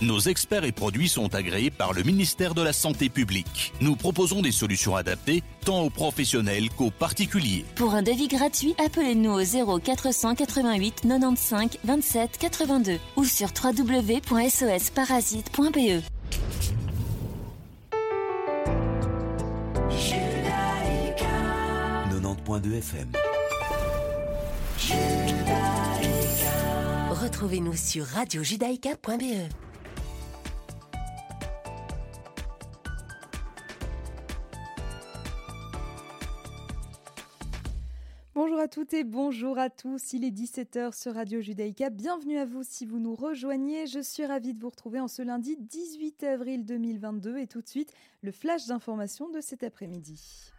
[0.00, 3.72] Nos experts et produits sont agréés par le ministère de la Santé publique.
[3.80, 7.64] Nous proposons des solutions adaptées tant aux professionnels qu'aux particuliers.
[7.74, 16.02] Pour un devis gratuit, appelez-nous au 0 488 95 27 82 ou sur www.sosparasite.be.
[22.48, 23.12] 90.2 FM.
[27.10, 29.67] Retrouvez-nous sur radiojudaïka.be.
[38.68, 40.12] à toutes et bonjour à tous.
[40.12, 41.88] Il est 17h sur Radio Judaïka.
[41.88, 43.86] Bienvenue à vous si vous nous rejoignez.
[43.86, 47.66] Je suis ravie de vous retrouver en ce lundi 18 avril 2022 et tout de
[47.66, 50.52] suite le flash d'information de cet après-midi.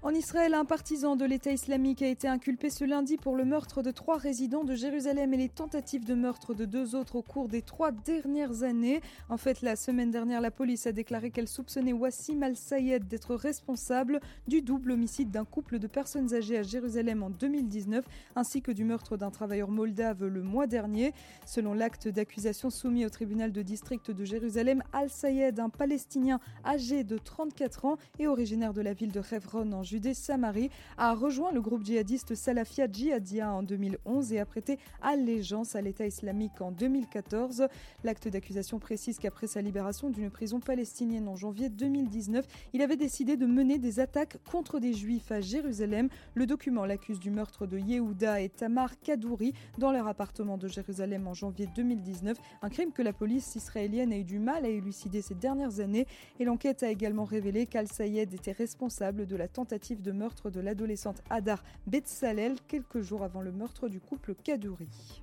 [0.00, 3.82] En Israël, un partisan de l'État islamique a été inculpé ce lundi pour le meurtre
[3.82, 7.48] de trois résidents de Jérusalem et les tentatives de meurtre de deux autres au cours
[7.48, 9.00] des trois dernières années.
[9.28, 14.20] En fait, la semaine dernière, la police a déclaré qu'elle soupçonnait Wassim al-Sayed d'être responsable
[14.46, 18.04] du double homicide d'un couple de personnes âgées à Jérusalem en 2019,
[18.36, 21.12] ainsi que du meurtre d'un travailleur moldave le mois dernier.
[21.44, 27.18] Selon l'acte d'accusation soumis au tribunal de district de Jérusalem, al-Sayed, un Palestinien âgé de
[27.18, 31.82] 34 ans et originaire de la ville de Hebron en Judée-Samarie, a rejoint le groupe
[31.82, 37.68] djihadiste Salafia Djihadia en 2011 et a prêté allégeance à l'État islamique en 2014.
[38.04, 43.38] L'acte d'accusation précise qu'après sa libération d'une prison palestinienne en janvier 2019, il avait décidé
[43.38, 46.10] de mener des attaques contre des juifs à Jérusalem.
[46.34, 51.26] Le document l'accuse du meurtre de Yehuda et Tamar Kadouri dans leur appartement de Jérusalem
[51.26, 55.22] en janvier 2019, un crime que la police israélienne a eu du mal à élucider
[55.22, 56.06] ces dernières années.
[56.40, 61.22] Et l'enquête a également révélé qu'Al-Sayed était responsable de la tentative de meurtre de l'adolescente
[61.30, 65.22] Hadar Betsalel quelques jours avant le meurtre du couple Kadouri.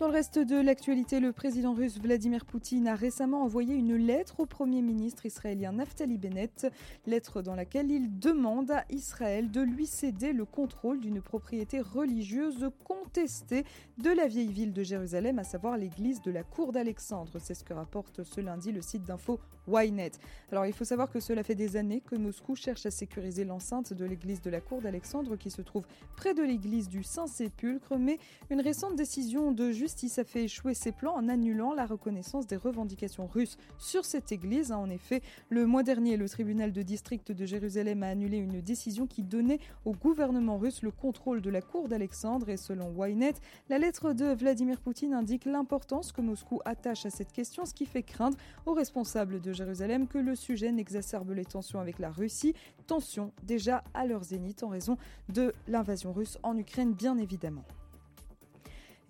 [0.00, 4.40] Dans le reste de l'actualité, le président russe Vladimir Poutine a récemment envoyé une lettre
[4.40, 6.66] au Premier ministre israélien Naftali Bennett,
[7.06, 12.68] lettre dans laquelle il demande à Israël de lui céder le contrôle d'une propriété religieuse
[12.82, 13.64] contestée
[13.98, 17.38] de la vieille ville de Jérusalem, à savoir l'église de la cour d'Alexandre.
[17.38, 19.38] C'est ce que rapporte ce lundi le site d'info
[19.68, 20.12] Ynet.
[20.50, 23.92] Alors il faut savoir que cela fait des années que Moscou cherche à sécuriser l'enceinte
[23.92, 28.18] de l'église de la cour d'Alexandre qui se trouve près de l'église du Saint-Sépulcre, mais
[28.50, 32.56] une récente décision de justice a fait échouer ses plans en annulant la reconnaissance des
[32.56, 34.72] revendications russes sur cette église.
[34.72, 39.06] En effet, le mois dernier, le tribunal de district de Jérusalem a annulé une décision
[39.06, 43.34] qui donnait au gouvernement russe le contrôle de la cour d'Alexandre et selon Ynet,
[43.68, 47.86] la lettre de Vladimir Poutine indique l'importance que Moscou attache à cette question, ce qui
[47.86, 52.54] fait craindre aux responsables de Jérusalem que le sujet n'exacerbe les tensions avec la Russie,
[52.86, 54.96] tensions déjà à leur zénith en raison
[55.28, 57.64] de l'invasion russe en Ukraine bien évidemment.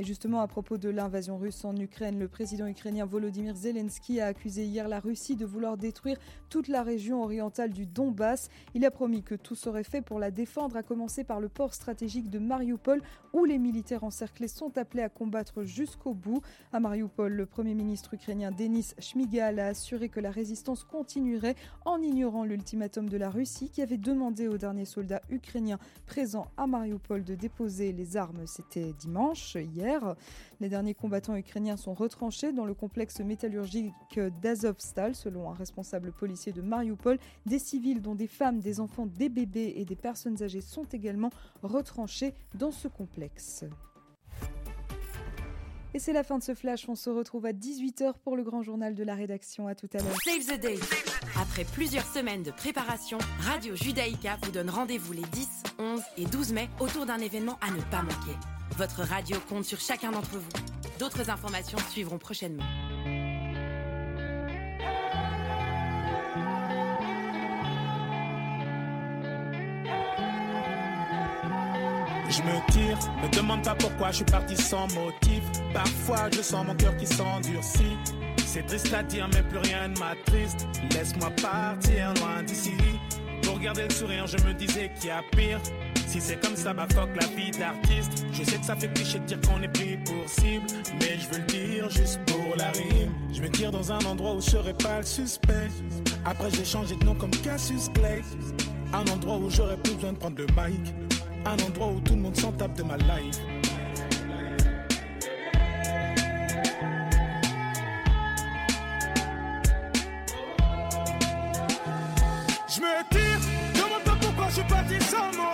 [0.01, 4.27] Et justement, à propos de l'invasion russe en Ukraine, le président ukrainien Volodymyr Zelensky a
[4.27, 6.19] accusé hier la Russie de vouloir détruire
[6.49, 8.49] toute la région orientale du Donbass.
[8.75, 11.75] Il a promis que tout serait fait pour la défendre, à commencer par le port
[11.75, 16.43] stratégique de Mariupol, où les militaires encerclés sont appelés à combattre jusqu'au bout.
[16.73, 22.03] À Mariupol, le premier ministre ukrainien Denis Shmigal a assuré que la résistance continuerait en
[22.03, 27.23] ignorant l'ultimatum de la Russie qui avait demandé aux derniers soldats ukrainiens présents à Mariupol
[27.23, 28.47] de déposer les armes.
[28.47, 29.84] C'était dimanche, hier.
[30.61, 33.93] Les derniers combattants ukrainiens sont retranchés dans le complexe métallurgique
[34.43, 37.19] d'Azovstal, selon un responsable policier de Mariupol.
[37.47, 41.31] Des civils, dont des femmes, des enfants, des bébés et des personnes âgées, sont également
[41.63, 43.65] retranchés dans ce complexe.
[45.95, 46.89] Et c'est la fin de ce flash.
[46.89, 49.69] On se retrouve à 18h pour le grand journal de la rédaction.
[49.69, 50.17] À tout à l'heure.
[50.25, 50.79] Save the Day.
[51.41, 56.53] Après plusieurs semaines de préparation, Radio Judaïka vous donne rendez-vous les 10, 11 et 12
[56.53, 58.54] mai autour d'un événement à ne pas manquer.
[58.77, 60.51] Votre radio compte sur chacun d'entre vous.
[60.99, 62.65] D'autres informations suivront prochainement.
[72.29, 75.43] Je me tire, me demande pas pourquoi je suis parti sans motif.
[75.73, 77.97] Parfois je sens mon cœur qui s'endurcit.
[78.45, 80.67] C'est triste à dire, mais plus rien ne m'attriste.
[80.93, 82.73] Laisse-moi partir loin d'ici.
[83.43, 85.61] Pour garder le sourire, je me disais qu'il y a pire.
[86.15, 88.25] Si c'est comme ça, bah fuck la vie d'artiste.
[88.33, 90.65] Je sais que ça fait cliché de dire qu'on est pris pour cible.
[91.01, 93.13] Mais je veux le dire juste pour la rime.
[93.33, 95.69] Je me tire dans un endroit où je serai pas le suspect.
[96.25, 98.23] Après, j'ai changé de nom comme Cassius Clay.
[98.93, 100.95] Un endroit où j'aurais plus besoin de prendre le mic.
[101.47, 103.41] Un endroit où tout le monde s'en tape de ma life.
[112.69, 113.41] Je me tire,
[113.75, 115.54] demande pas pourquoi je suis parti sans motif.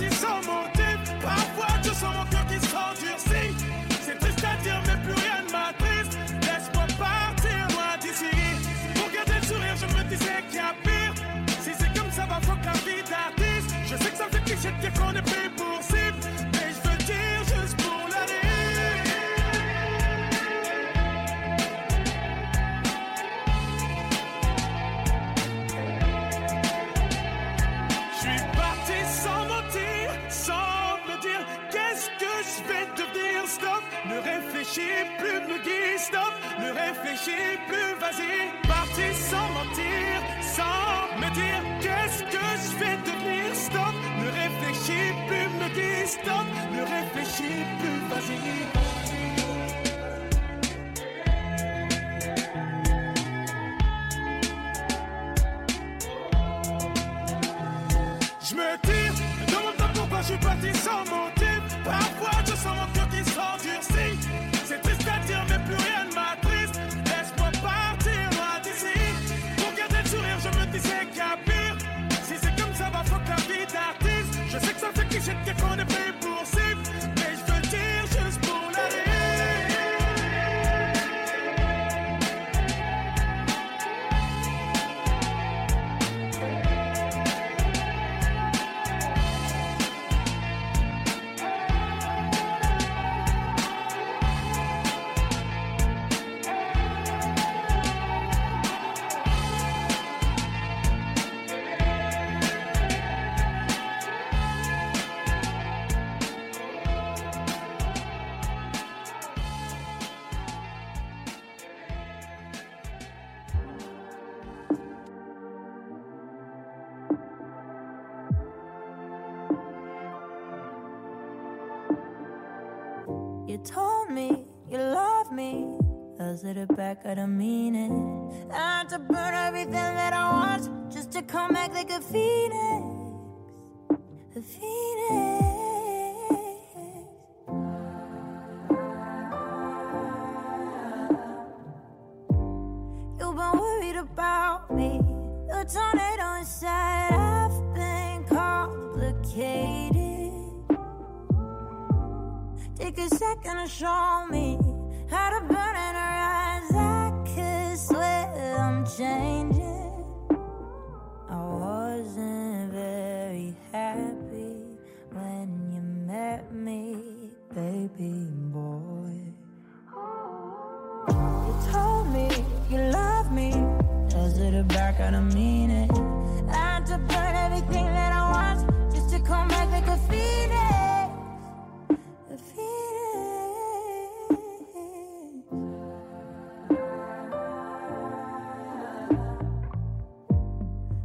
[0.00, 0.98] Parti sans motif.
[1.22, 3.54] Parfois je sens mon cœur qui s'endurcit.
[4.02, 6.18] C'est triste à dire, mais plus rien ne m'attriste.
[6.42, 8.30] Laisse-moi partir loin d'ici.
[8.94, 11.14] Pour garder le sourire, je me disais qu'il y a pire.
[11.60, 13.74] Si c'est comme ça, va fuck la vie d'artiste.
[13.84, 15.49] Je sais que ça fait cliché de dire qu'on est pris
[37.20, 38.66] réfléchis plus, vas-y.
[38.66, 43.54] Parti sans mentir, sans me dire qu'est-ce que je vais devenir.
[43.54, 48.38] Stop, ne réfléchis plus, me dis stop, ne réfléchis plus, vas-y.
[58.42, 59.14] Je me tire,
[59.46, 61.60] demande pourquoi je suis parti sans motif.
[61.84, 64.09] Parfois je sens mon cœur qui s'endurcit.
[126.60, 128.52] It back, I don't mean it.
[128.52, 132.39] I had to burn everything that I want just to come back like a phoenix.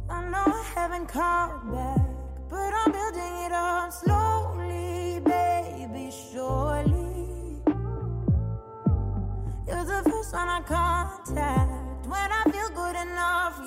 [0.08, 2.00] I know I haven't called back,
[2.48, 7.62] but I'm building it up slowly, baby, surely.
[9.66, 13.65] You're the first one I contact when I feel good enough.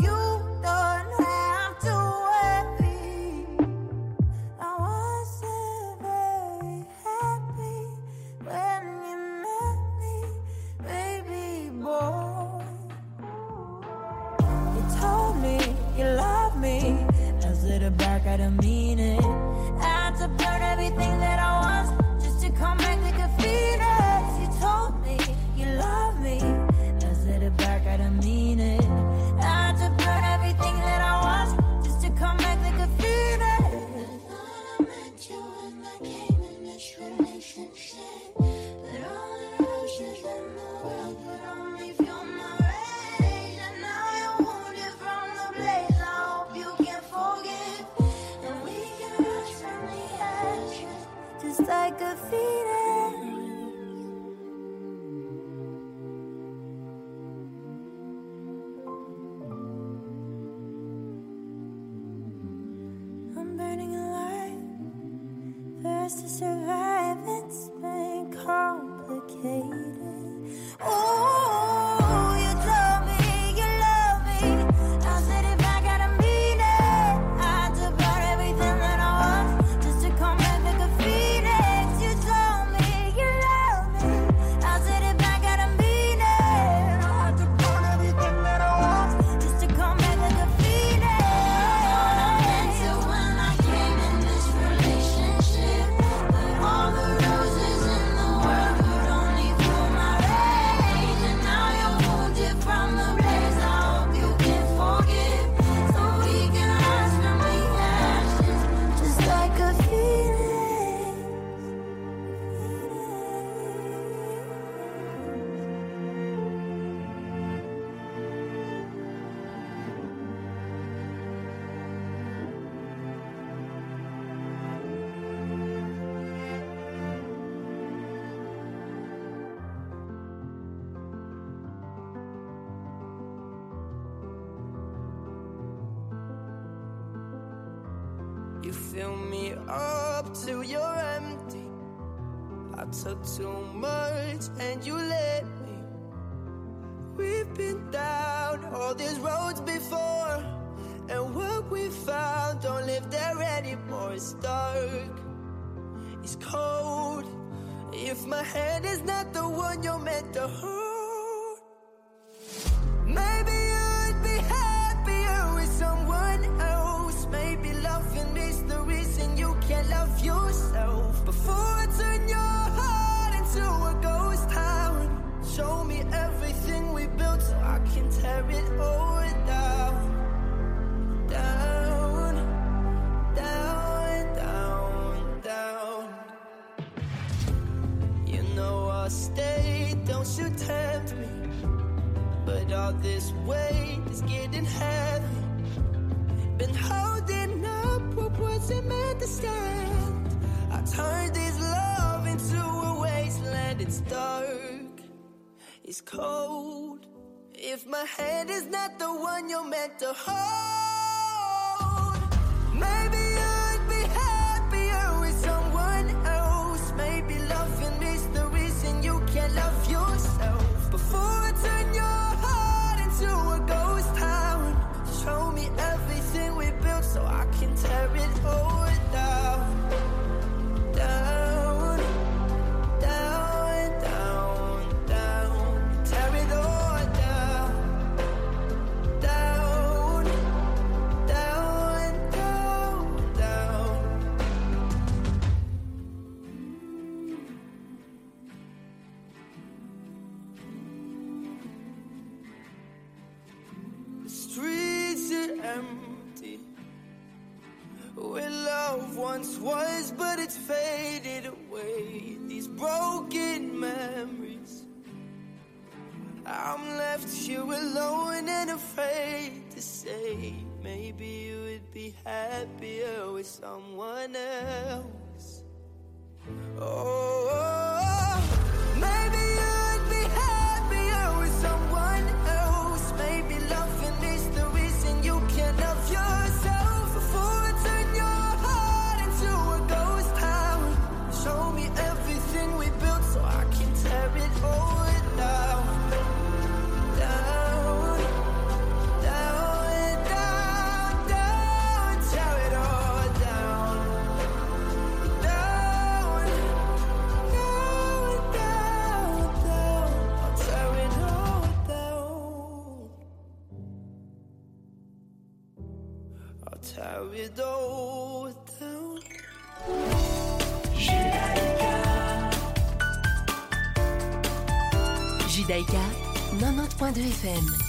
[209.09, 210.68] the one you're meant to hold.
[266.69, 274.35] I'm left here alone and afraid to say Maybe you would be happier with someone
[274.35, 275.63] else.
[276.79, 277.78] Oh, oh
[325.69, 326.01] Daika,
[326.57, 327.88] 90.2 FM.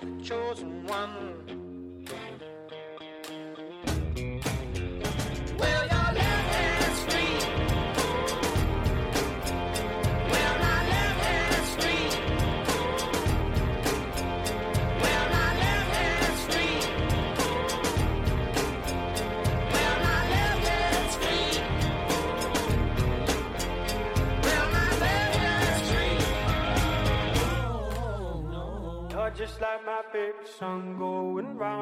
[0.00, 1.67] The chosen one.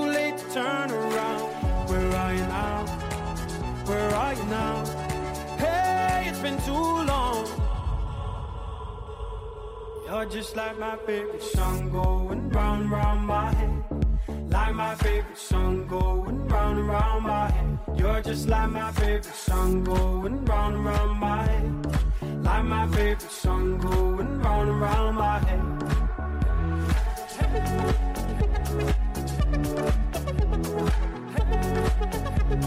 [0.00, 1.48] Too late to turn around.
[1.90, 2.86] Where are you now?
[3.84, 4.84] Where are you now?
[5.58, 7.46] Hey, it's been too long.
[10.06, 13.84] You're just like my favorite song going round round my head.
[14.48, 17.78] Like my favorite song going round round my head.
[17.94, 22.42] You're just like my favorite song going round round my head.
[22.42, 25.69] Like my favorite song going round round my head.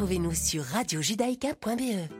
[0.00, 2.19] Retrouvez-nous sur radiojudaïka.be.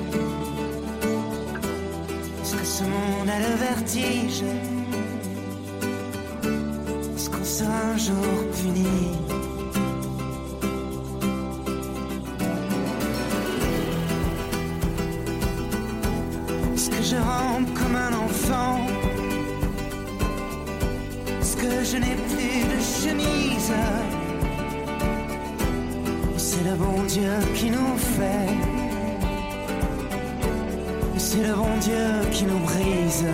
[2.81, 4.43] Ce monde a le vertige.
[7.15, 9.09] Est-ce qu'on sera un jour puni.
[16.73, 18.79] Est-ce que je rampe comme un enfant.
[21.41, 23.73] Est-ce que je n'ai plus de chemise.
[26.37, 28.70] C'est le bon Dieu qui nous fait.
[31.33, 33.25] C'est le bon Dieu qui nous brise.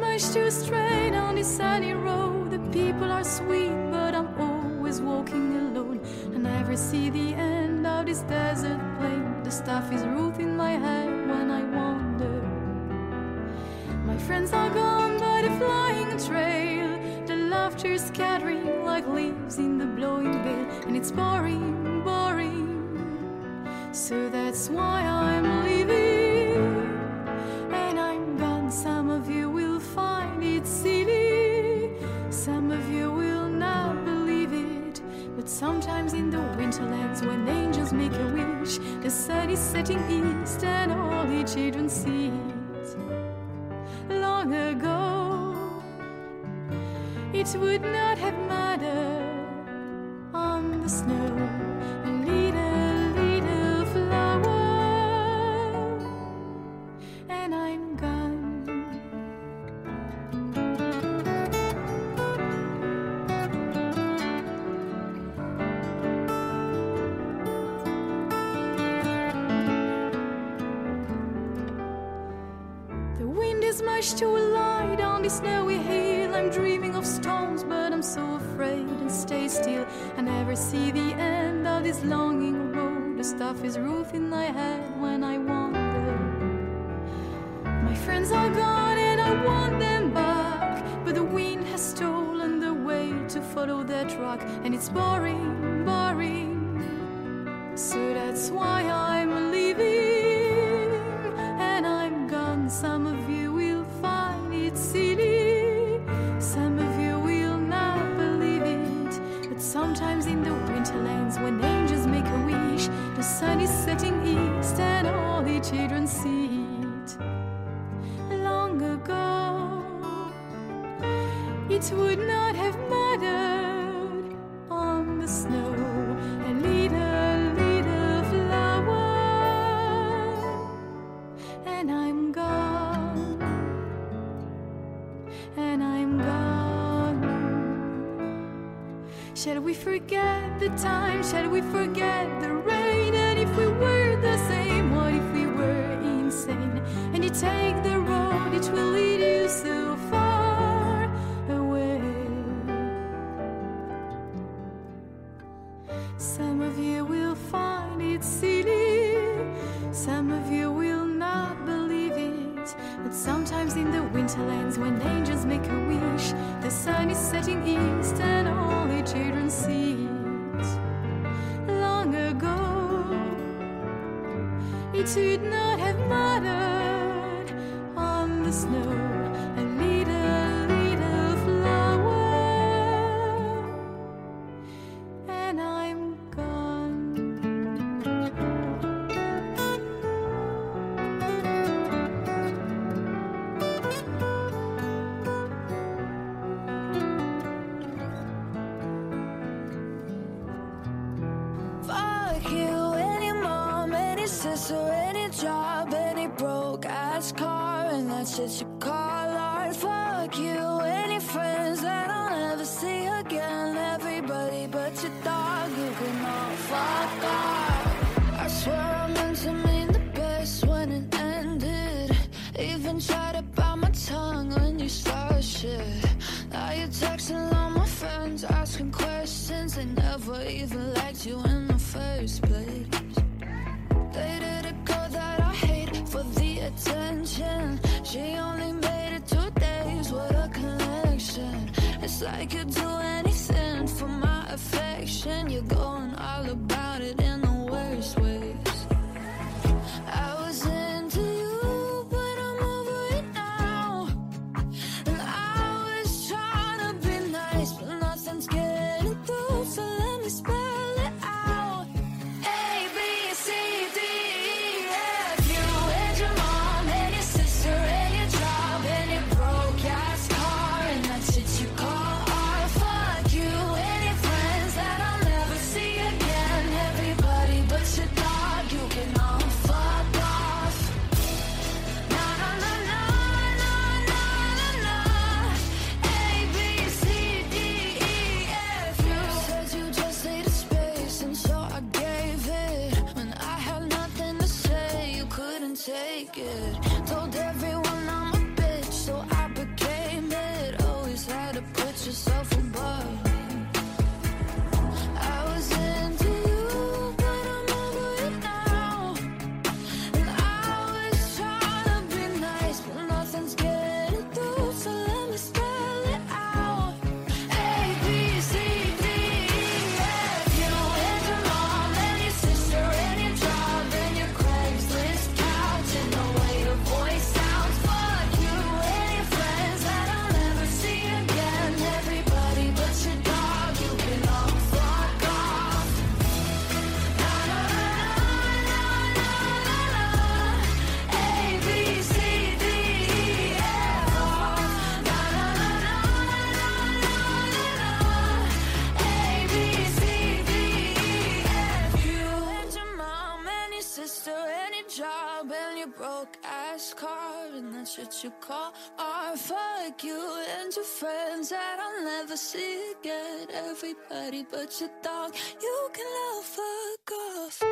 [0.00, 2.50] Way shoes straight on this sunny road.
[2.50, 6.00] The people are sweet, but I'm always walking alone.
[6.34, 9.42] I never see the end of this desert plain.
[9.42, 12.42] The stuff is rooted in my head when I wander.
[14.04, 16.88] My friends are gone by the flying trail.
[17.26, 22.66] The laughter scattering like leaves in the blowing gale, and it's boring, boring.
[23.92, 24.97] So that's why
[39.48, 42.96] sun is setting east and all the children see it.
[44.10, 45.82] Long ago,
[47.32, 49.07] it would not have mattered
[74.08, 76.34] much too light on this snowy hill.
[76.34, 79.86] I'm dreaming of storms, but I'm so afraid and stay still.
[80.16, 83.18] I never see the end of this longing road.
[83.18, 85.78] The stuff is roof in my head when I wander.
[87.64, 90.84] My friends are gone and I want them back.
[91.04, 94.40] But the wind has stolen the way to follow their track.
[94.64, 96.07] And it's boring, boring.
[139.44, 141.22] Shall we forget the time?
[141.22, 143.14] Shall we forget the rain?
[143.14, 146.82] And if we were the same, what if we were insane?
[147.14, 151.04] And you take the road, it will lead you so far
[151.48, 152.02] away.
[156.16, 159.22] Some of you will find it silly,
[159.92, 162.74] some of you will not believe it.
[163.04, 168.20] But sometimes in the winterlands, when angels make a wish, the sun is setting east.
[174.98, 176.57] it should not have mattered.
[361.50, 363.48] that I'll never see again.
[363.54, 367.62] Everybody but your dog, you can love fuck off.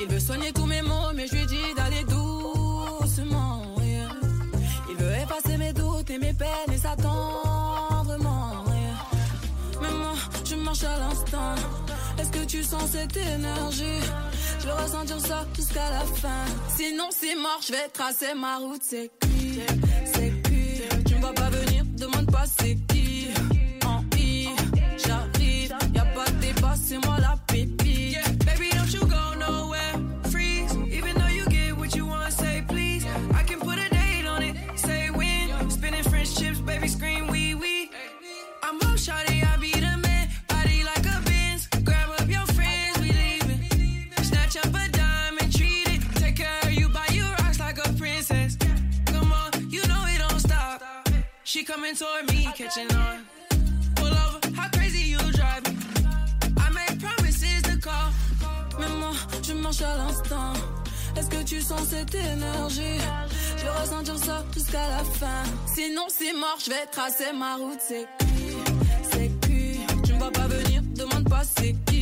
[0.00, 1.74] Il veut soigner tous mes maux, mais je lui dis
[12.52, 14.00] tu sens cette énergie.
[14.60, 16.44] Je veux ressentir ça jusqu'à la fin.
[16.76, 19.60] Sinon, c'est mort, je vais tracer ma route, c'est cuit.
[20.04, 20.82] C'est cuit.
[21.06, 22.76] Tu ne vas pas venir, demande pas c'est
[52.62, 52.88] catching.
[53.96, 55.62] Pull over, how crazy you drive.
[56.64, 58.10] I make promises to call.
[58.78, 60.52] Mais moi, je marche à l'instant.
[61.16, 62.98] Est-ce que tu sens cette énergie?
[63.56, 65.42] Je vais ressentir ça jusqu'à la fin.
[65.74, 67.80] Sinon, c'est mort, je vais tracer ma route.
[67.86, 68.56] C'est qui?
[69.10, 69.80] C'est qui?
[70.04, 72.01] Tu me vois pas venir, demande pas c'est qui.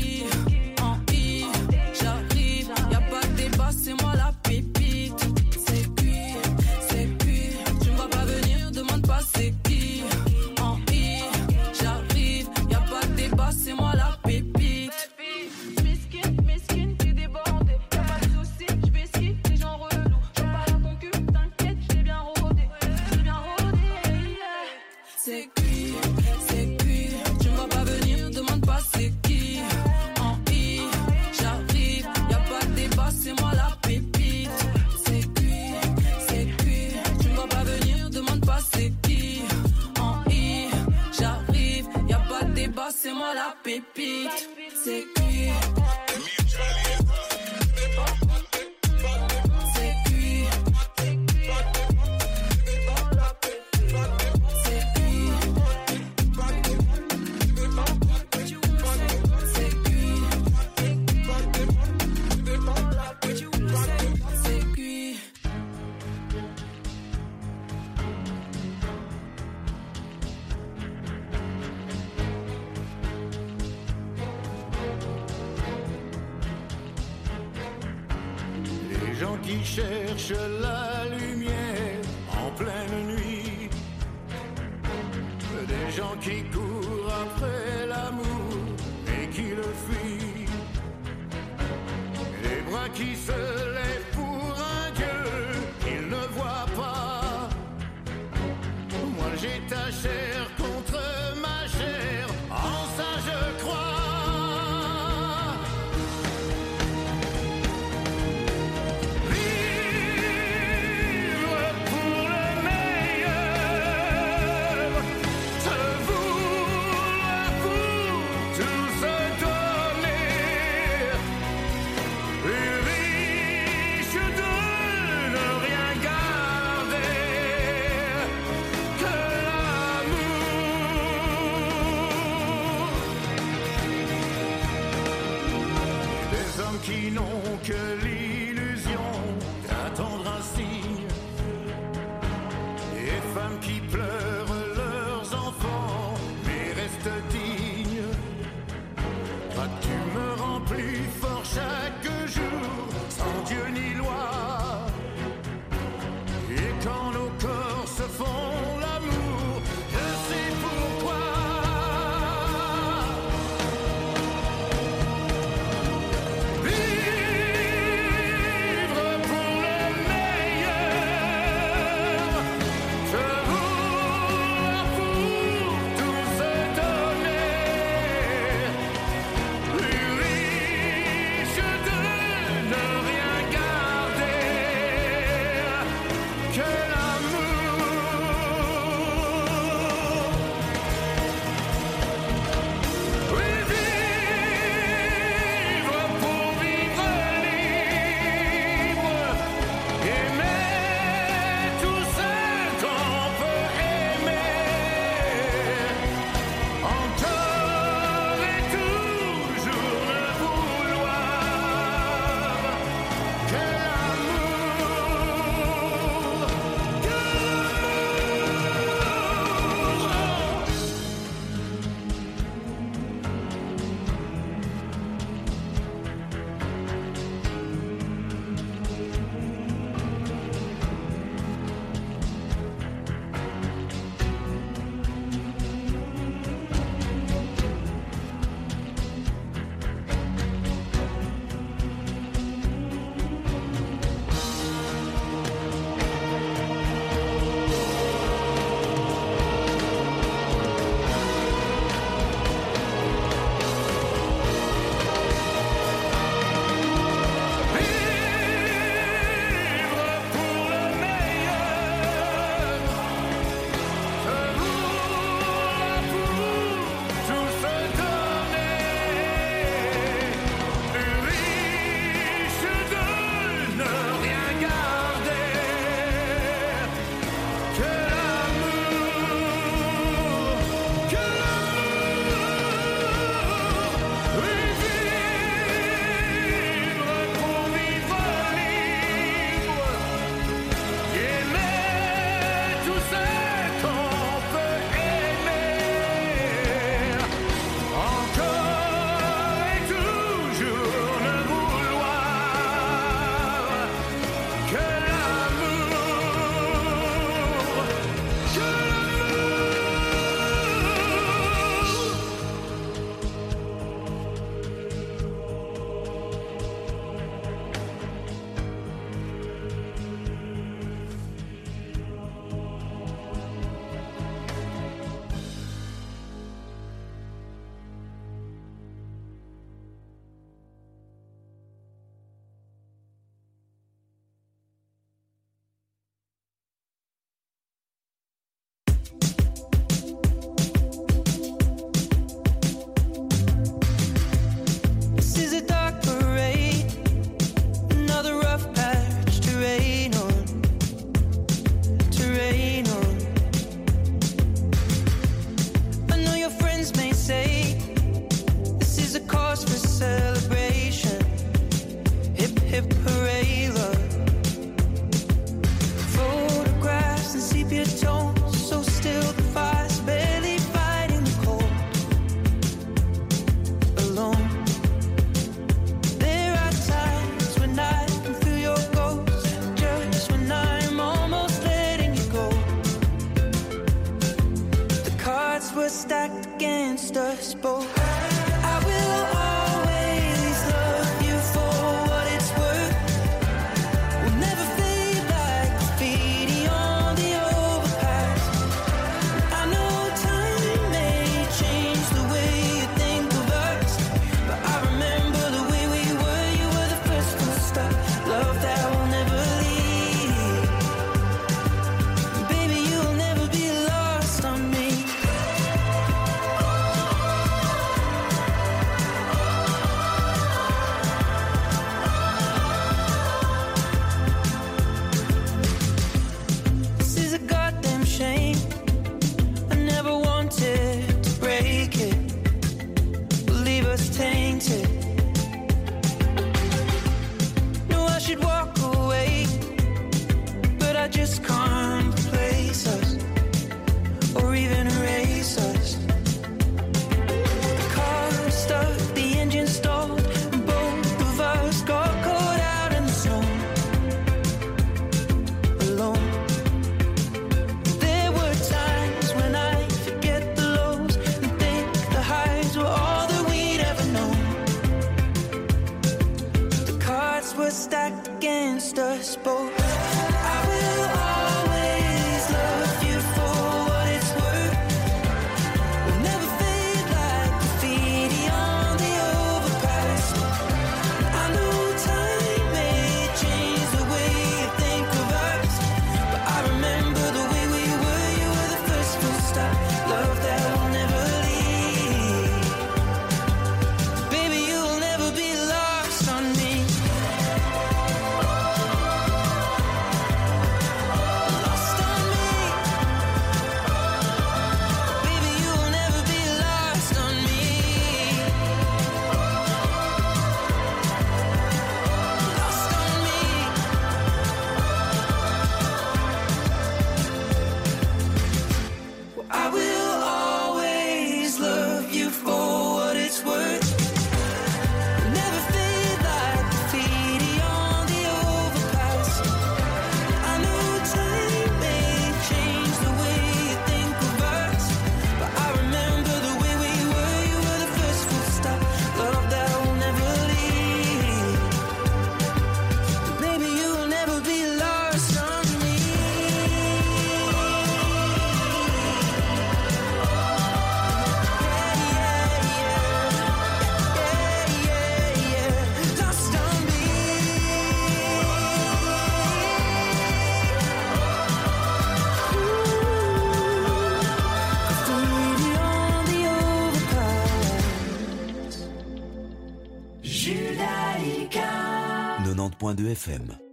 [572.94, 573.70] 90.2 FM.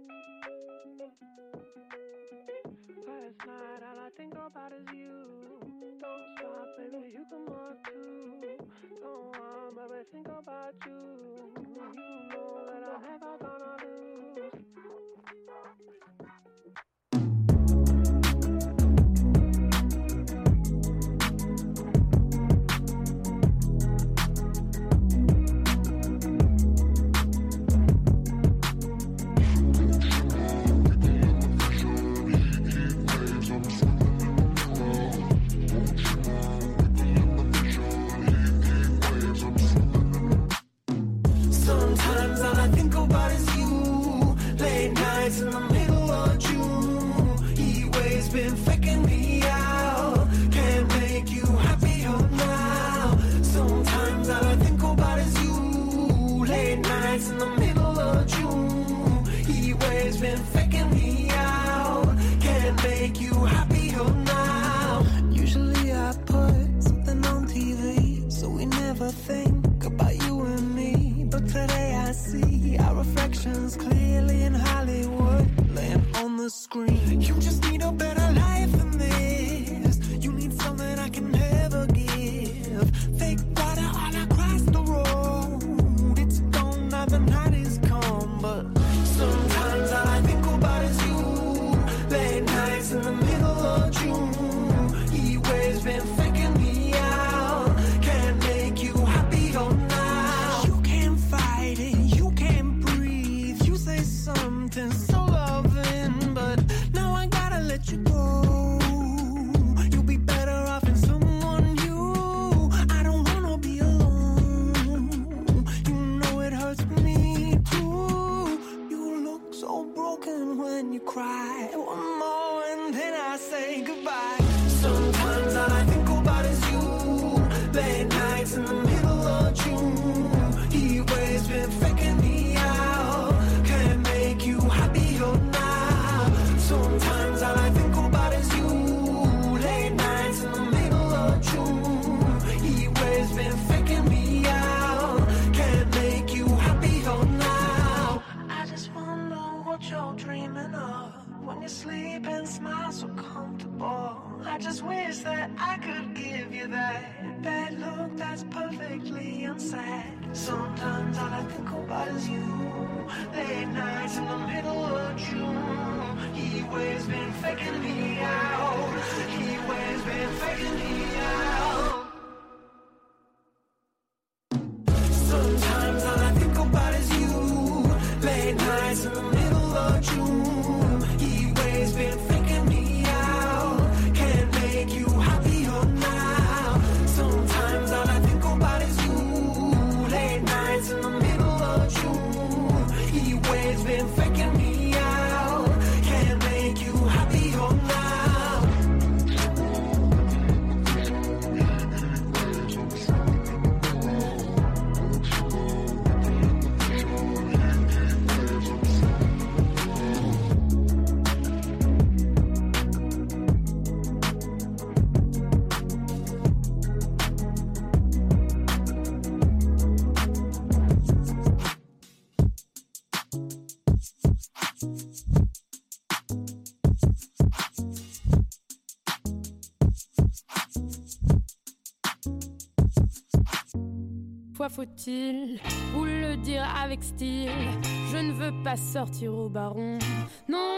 [234.88, 235.58] faut-il
[235.92, 237.50] vous le dire avec style?
[238.10, 239.98] Je ne veux pas sortir au baron.
[240.48, 240.77] Non,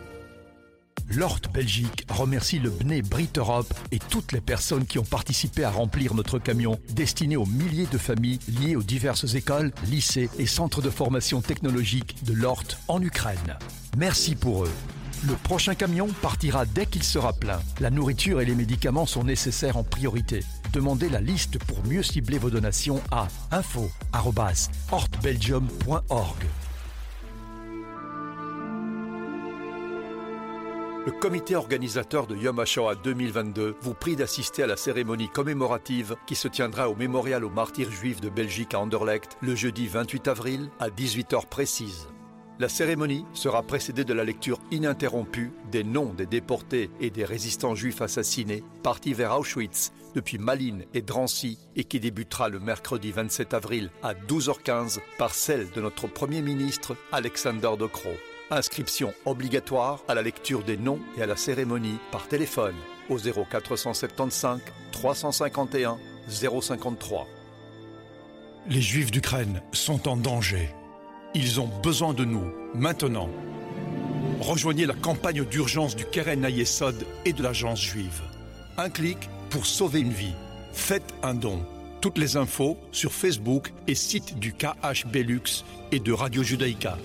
[1.09, 5.71] L'Hort Belgique remercie le BNE Brit Europe et toutes les personnes qui ont participé à
[5.71, 10.81] remplir notre camion destiné aux milliers de familles liées aux diverses écoles, lycées et centres
[10.81, 13.57] de formation technologique de l'Hort en Ukraine.
[13.97, 14.71] Merci pour eux.
[15.27, 17.59] Le prochain camion partira dès qu'il sera plein.
[17.79, 20.43] La nourriture et les médicaments sont nécessaires en priorité.
[20.73, 26.45] Demandez la liste pour mieux cibler vos donations à info@hortbelgium.org.
[31.03, 36.35] Le comité organisateur de Yom HaShoah 2022 vous prie d'assister à la cérémonie commémorative qui
[36.35, 40.69] se tiendra au mémorial aux martyrs juifs de Belgique à Anderlecht le jeudi 28 avril
[40.79, 42.07] à 18h précise.
[42.59, 47.73] La cérémonie sera précédée de la lecture ininterrompue des noms des déportés et des résistants
[47.73, 53.55] juifs assassinés partis vers Auschwitz depuis Malines et Drancy et qui débutera le mercredi 27
[53.55, 57.87] avril à 12h15 par celle de notre Premier ministre Alexander De.
[58.53, 62.75] Inscription obligatoire à la lecture des noms et à la cérémonie par téléphone
[63.09, 64.59] au 0475
[64.91, 65.97] 351
[66.27, 67.27] 053.
[68.67, 70.69] Les Juifs d'Ukraine sont en danger.
[71.33, 73.29] Ils ont besoin de nous, maintenant.
[74.41, 78.21] Rejoignez la campagne d'urgence du Keren Ayesod et de l'Agence juive.
[78.77, 80.35] Un clic pour sauver une vie.
[80.73, 81.65] Faites un don.
[82.01, 86.97] Toutes les infos sur Facebook et site du KH Belux et de Radio Judaïka.